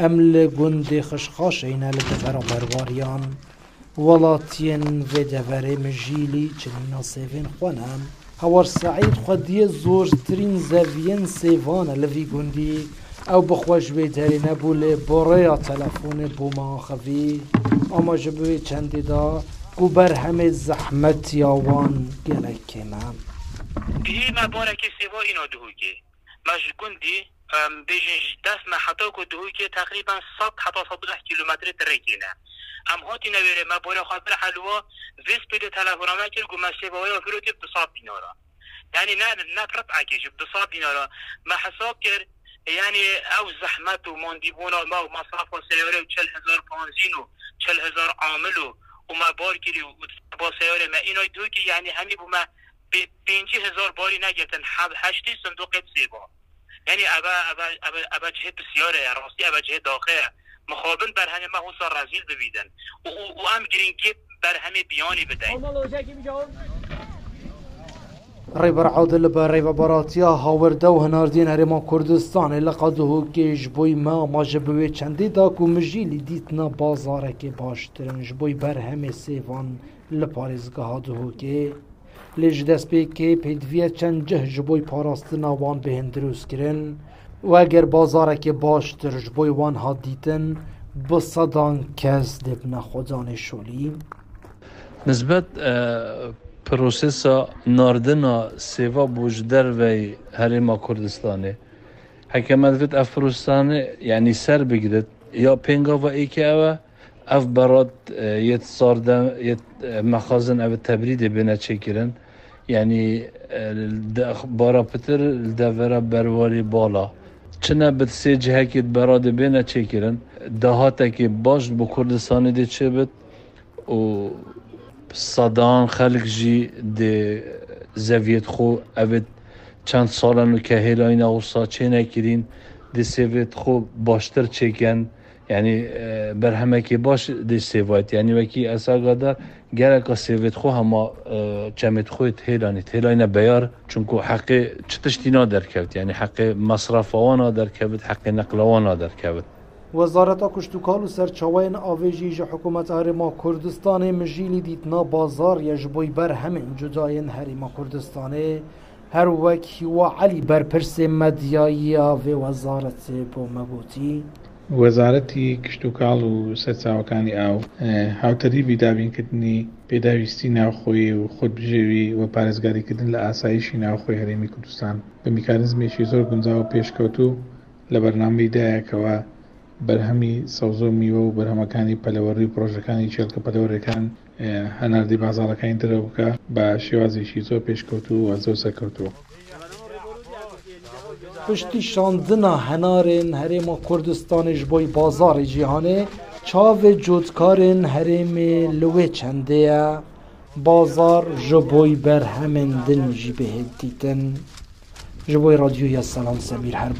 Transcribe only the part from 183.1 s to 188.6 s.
چێلکە پەلەوەرەکان هەناردی بازاڕەکانی درەوکە بە شێوازێکی زۆر پێشکەوتو و زۆر